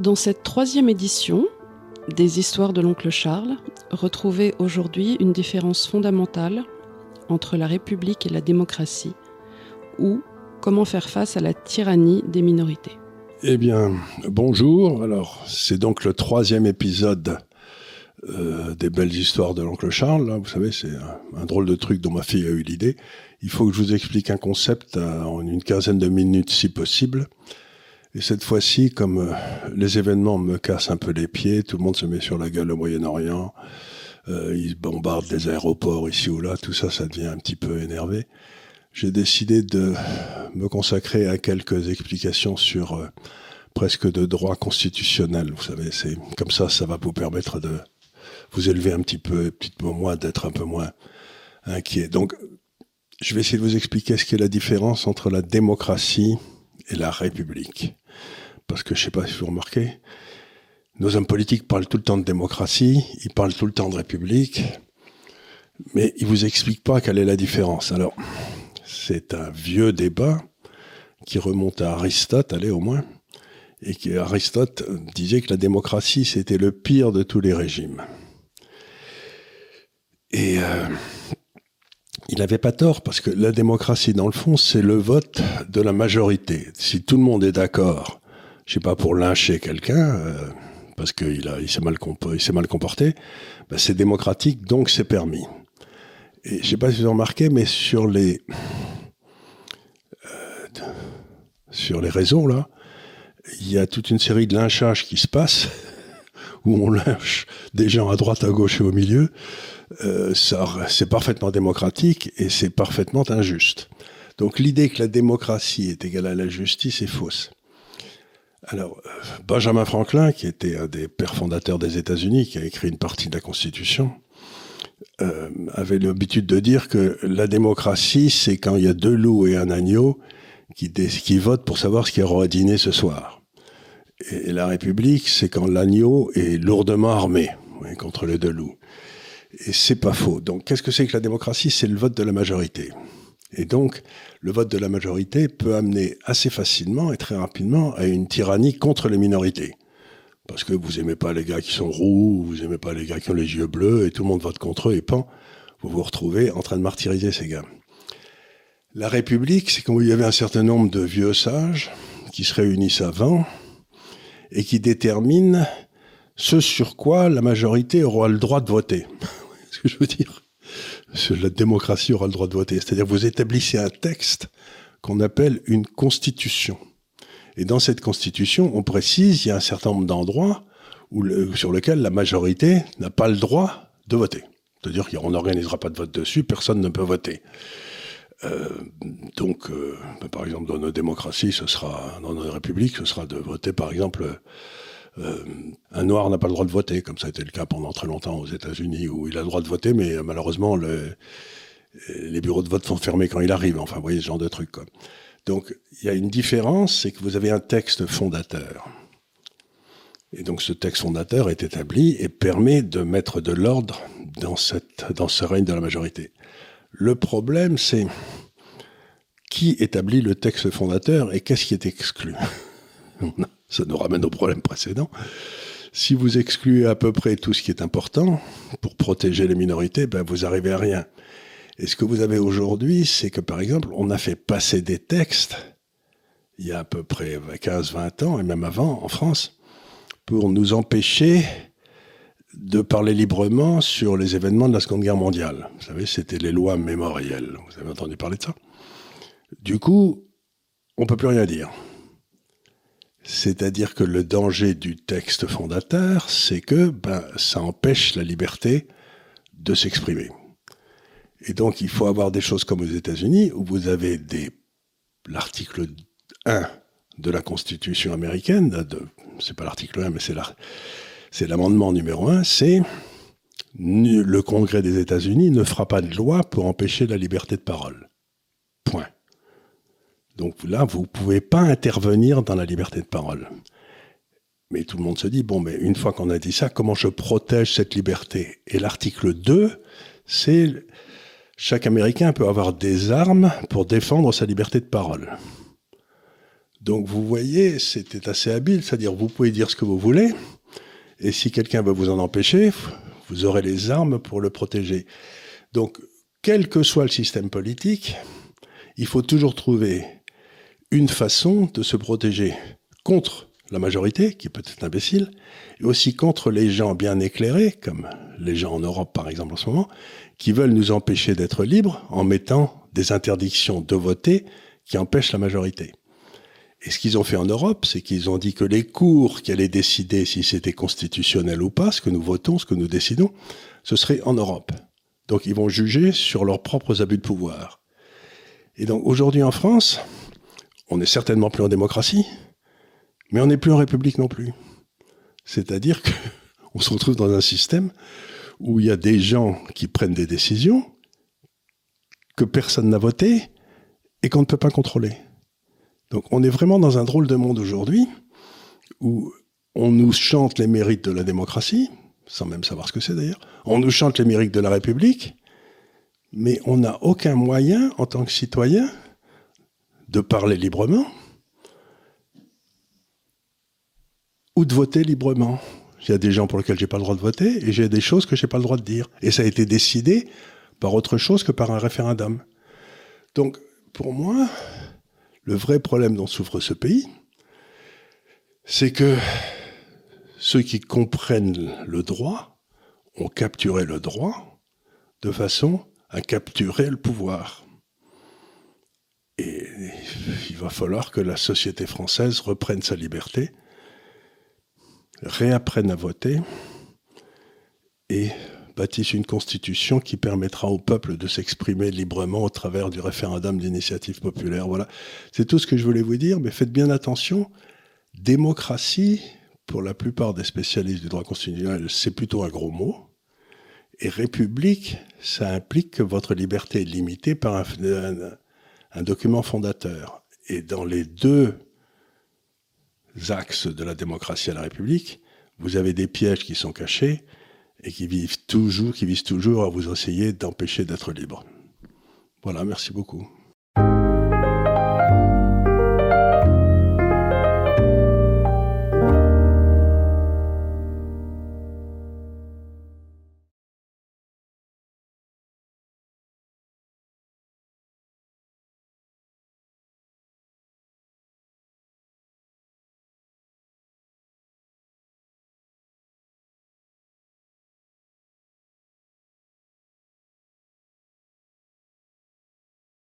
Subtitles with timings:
[0.00, 1.46] Dans cette troisième édition
[2.16, 3.56] des Histoires de l'oncle Charles,
[3.92, 6.64] retrouvez aujourd'hui une différence fondamentale
[7.28, 9.14] entre la République et la démocratie,
[10.00, 10.20] ou
[10.60, 12.98] comment faire face à la tyrannie des minorités.
[13.44, 13.92] Eh bien,
[14.26, 15.04] bonjour.
[15.04, 17.38] Alors, c'est donc le troisième épisode
[18.28, 20.40] euh, des belles histoires de l'oncle Charles.
[20.42, 20.90] Vous savez, c'est
[21.36, 22.96] un, drôle de truc dont ma fille a eu l'idée.
[23.42, 27.28] Il faut que je vous explique un concept en une quinzaine de minutes si possible.
[28.16, 29.34] Et cette fois-ci, comme euh,
[29.74, 32.48] les événements me cassent un peu les pieds, tout le monde se met sur la
[32.48, 33.52] gueule au Moyen-Orient,
[34.28, 37.82] euh, ils bombardent des aéroports ici ou là, tout ça, ça devient un petit peu
[37.82, 38.26] énervé.
[38.92, 39.94] J'ai décidé de
[40.54, 43.08] me consacrer à quelques explications sur euh,
[43.74, 45.52] presque de droit constitutionnel.
[45.52, 47.80] Vous savez, c'est comme ça, ça va vous permettre de
[48.52, 50.92] vous élever un petit peu, petit peu moins, d'être un peu moins
[51.64, 52.06] inquiet.
[52.06, 52.36] Donc,
[53.20, 56.36] je vais essayer de vous expliquer ce qu'est la différence entre la démocratie
[56.88, 57.94] et la République.
[58.66, 60.00] Parce que je sais pas si vous remarquez,
[61.00, 63.96] nos hommes politiques parlent tout le temps de démocratie, ils parlent tout le temps de
[63.96, 64.62] République,
[65.94, 67.92] mais ils vous expliquent pas quelle est la différence.
[67.92, 68.14] Alors,
[68.84, 70.42] c'est un vieux débat
[71.26, 73.04] qui remonte à Aristote, allez au moins,
[73.82, 78.02] et qui Aristote disait que la démocratie c'était le pire de tous les régimes.
[80.30, 80.86] Et euh,
[82.28, 85.80] il n'avait pas tort parce que la démocratie, dans le fond, c'est le vote de
[85.80, 86.68] la majorité.
[86.74, 88.20] Si tout le monde est d'accord,
[88.66, 90.48] je sais pas pour lyncher quelqu'un euh,
[90.96, 91.96] parce qu'il il s'est mal,
[92.52, 93.14] mal comporté,
[93.68, 95.44] ben c'est démocratique, donc c'est permis.
[96.44, 98.40] Et je sais pas si vous avez remarqué, mais sur les
[100.26, 100.66] euh,
[101.70, 102.68] sur les réseaux là,
[103.60, 105.68] il y a toute une série de lynchages qui se passent
[106.64, 109.30] où on lynche des gens à droite, à gauche et au milieu.
[110.04, 113.88] Euh, c'est parfaitement démocratique et c'est parfaitement injuste.
[114.38, 117.50] Donc l'idée que la démocratie est égale à la justice est fausse.
[118.66, 119.10] Alors, euh,
[119.46, 123.28] Benjamin Franklin, qui était un des pères fondateurs des États-Unis, qui a écrit une partie
[123.28, 124.10] de la Constitution,
[125.20, 129.46] euh, avait l'habitude de dire que la démocratie, c'est quand il y a deux loups
[129.46, 130.18] et un agneau
[130.74, 133.43] qui, qui votent pour savoir ce qu'il y aura à dîner ce soir.
[134.30, 137.50] Et la République, c'est quand l'agneau est lourdement armé
[137.98, 138.76] contre les deux loups.
[139.66, 140.40] Et c'est pas faux.
[140.40, 141.70] Donc, qu'est-ce que c'est que la démocratie?
[141.70, 142.90] C'est le vote de la majorité.
[143.56, 144.02] Et donc,
[144.40, 148.76] le vote de la majorité peut amener assez facilement et très rapidement à une tyrannie
[148.78, 149.74] contre les minorités.
[150.48, 153.20] Parce que vous aimez pas les gars qui sont roux, vous aimez pas les gars
[153.20, 155.26] qui ont les yeux bleus, et tout le monde vote contre eux, et pan,
[155.80, 157.64] vous vous retrouvez en train de martyriser ces gars.
[158.94, 161.90] La République, c'est quand il y avait un certain nombre de vieux sages
[162.32, 163.46] qui se réunissent avant
[164.50, 165.66] et qui déterminent
[166.36, 169.06] ce sur quoi la majorité aura le droit de voter
[169.84, 170.42] je veux dire
[171.42, 172.76] La démocratie aura le droit de voter.
[172.76, 174.48] C'est-à-dire vous établissez un texte
[175.00, 176.78] qu'on appelle une constitution.
[177.56, 180.64] Et dans cette constitution, on précise, il y a un certain nombre d'endroits
[181.54, 184.42] sur lesquels la majorité n'a pas le droit de voter.
[184.82, 187.42] C'est-à-dire qu'on n'organisera pas de vote dessus, personne ne peut voter.
[188.42, 188.68] Euh,
[189.36, 189.96] donc, euh,
[190.30, 193.92] par exemple, dans nos démocraties, ce sera, dans nos républiques, ce sera de voter, par
[193.92, 194.40] exemple,
[195.18, 195.44] euh,
[195.92, 197.92] un noir n'a pas le droit de voter, comme ça a été le cas pendant
[197.92, 201.16] très longtemps aux États-Unis, où il a le droit de voter, mais malheureusement, le,
[202.08, 203.78] les bureaux de vote sont fermés quand il arrive.
[203.78, 204.72] Enfin, vous voyez ce genre de truc.
[204.72, 204.84] Quoi.
[205.46, 208.88] Donc, il y a une différence, c'est que vous avez un texte fondateur.
[210.36, 214.00] Et donc, ce texte fondateur est établi et permet de mettre de l'ordre
[214.40, 216.32] dans ce règne de la majorité.
[216.96, 218.06] Le problème, c'est
[219.50, 222.34] qui établit le texte fondateur et qu'est-ce qui est exclu
[223.68, 225.10] ça nous ramène au problème précédent.
[225.92, 228.40] Si vous excluez à peu près tout ce qui est important
[228.80, 231.04] pour protéger les minorités, ben vous arrivez à rien.
[231.78, 234.98] Et ce que vous avez aujourd'hui, c'est que par exemple, on a fait passer des
[234.98, 235.56] textes
[236.58, 239.58] il y a à peu près 15-20 ans, et même avant, en France,
[240.24, 241.44] pour nous empêcher
[242.56, 245.70] de parler librement sur les événements de la Seconde Guerre mondiale.
[245.76, 247.56] Vous savez, c'était les lois mémorielles.
[247.68, 248.54] Vous avez entendu parler de ça?
[249.60, 250.24] Du coup,
[250.96, 251.70] on peut plus rien dire.
[253.22, 258.86] C'est-à-dire que le danger du texte fondateur, c'est que ben, ça empêche la liberté
[259.54, 260.30] de s'exprimer.
[261.46, 264.20] Et donc, il faut avoir des choses comme aux États-Unis, où vous avez
[265.26, 265.86] l'article
[266.46, 266.68] 1
[267.18, 268.86] de la Constitution américaine,
[269.38, 270.34] c'est pas l'article 1, mais c'est,
[271.34, 272.80] c'est l'amendement numéro 1, c'est
[273.76, 278.08] le Congrès des États-Unis ne fera pas de loi pour empêcher la liberté de parole.
[278.84, 279.08] Point.
[280.36, 283.48] Donc là, vous ne pouvez pas intervenir dans la liberté de parole.
[284.70, 286.94] Mais tout le monde se dit, bon, mais une fois qu'on a dit ça, comment
[286.94, 288.60] je protège cette liberté?
[288.68, 289.72] Et l'article 2,
[290.26, 290.86] c'est
[291.56, 295.36] chaque Américain peut avoir des armes pour défendre sa liberté de parole.
[296.80, 300.32] Donc vous voyez, c'était assez habile, c'est-à-dire vous pouvez dire ce que vous voulez,
[301.20, 302.72] et si quelqu'un veut vous en empêcher,
[303.28, 305.06] vous aurez les armes pour le protéger.
[305.72, 305.98] Donc,
[306.42, 308.16] quel que soit le système politique,
[308.96, 310.04] il faut toujours trouver
[310.90, 312.54] une façon de se protéger
[313.02, 315.30] contre la majorité, qui est peut-être imbécile,
[315.80, 318.08] et aussi contre les gens bien éclairés, comme
[318.38, 319.88] les gens en Europe par exemple en ce moment,
[320.38, 324.44] qui veulent nous empêcher d'être libres en mettant des interdictions de voter
[324.84, 325.92] qui empêchent la majorité.
[326.84, 329.50] Et ce qu'ils ont fait en Europe, c'est qu'ils ont dit que les cours qui
[329.52, 333.32] allaient décider si c'était constitutionnel ou pas, ce que nous votons, ce que nous décidons,
[333.82, 334.70] ce serait en Europe.
[335.26, 337.80] Donc ils vont juger sur leurs propres abus de pouvoir.
[338.76, 339.98] Et donc aujourd'hui en France,
[340.90, 342.26] on n'est certainement plus en démocratie,
[343.32, 344.52] mais on n'est plus en République non plus.
[345.46, 347.92] C'est-à-dire qu'on se retrouve dans un système
[348.60, 350.84] où il y a des gens qui prennent des décisions
[352.36, 353.48] que personne n'a voté
[354.22, 355.16] et qu'on ne peut pas contrôler.
[356.14, 358.06] Donc on est vraiment dans un drôle de monde aujourd'hui
[359.00, 359.32] où
[359.74, 361.90] on nous chante les mérites de la démocratie,
[362.24, 365.34] sans même savoir ce que c'est d'ailleurs, on nous chante les mérites de la République,
[366.32, 368.88] mais on n'a aucun moyen en tant que citoyen
[370.08, 371.04] de parler librement
[374.54, 375.58] ou de voter librement.
[376.06, 377.88] Il y a des gens pour lesquels j'ai pas le droit de voter et j'ai
[377.88, 379.10] des choses que j'ai pas le droit de dire.
[379.20, 380.28] Et ça a été décidé
[380.78, 382.40] par autre chose que par un référendum.
[383.34, 383.58] Donc,
[383.92, 384.48] pour moi,
[385.44, 387.06] le vrai problème dont souffre ce pays,
[388.64, 389.16] c'est que
[390.38, 392.58] ceux qui comprennent le droit
[393.16, 394.60] ont capturé le droit
[395.22, 397.64] de façon à capturer le pouvoir.
[399.38, 399.66] Et
[400.48, 403.50] il va falloir que la société française reprenne sa liberté,
[405.22, 406.40] réapprenne à voter
[408.08, 408.30] et
[408.76, 414.20] bâtisse une constitution qui permettra au peuple de s'exprimer librement au travers du référendum d'initiative
[414.20, 414.66] populaire.
[414.66, 414.88] Voilà,
[415.32, 417.50] c'est tout ce que je voulais vous dire, mais faites bien attention.
[418.18, 419.22] Démocratie,
[419.66, 423.10] pour la plupart des spécialistes du droit constitutionnel, c'est plutôt un gros mot.
[424.00, 427.64] Et république, ça implique que votre liberté est limitée par un,
[428.92, 430.24] un document fondateur.
[430.48, 431.54] Et dans les deux
[433.28, 435.20] axes de la démocratie à la République,
[435.58, 437.24] vous avez des pièges qui sont cachés
[437.84, 441.44] et qui vivent toujours, qui visent toujours à vous essayer d'empêcher d'être libre.
[442.42, 443.28] Voilà, merci beaucoup.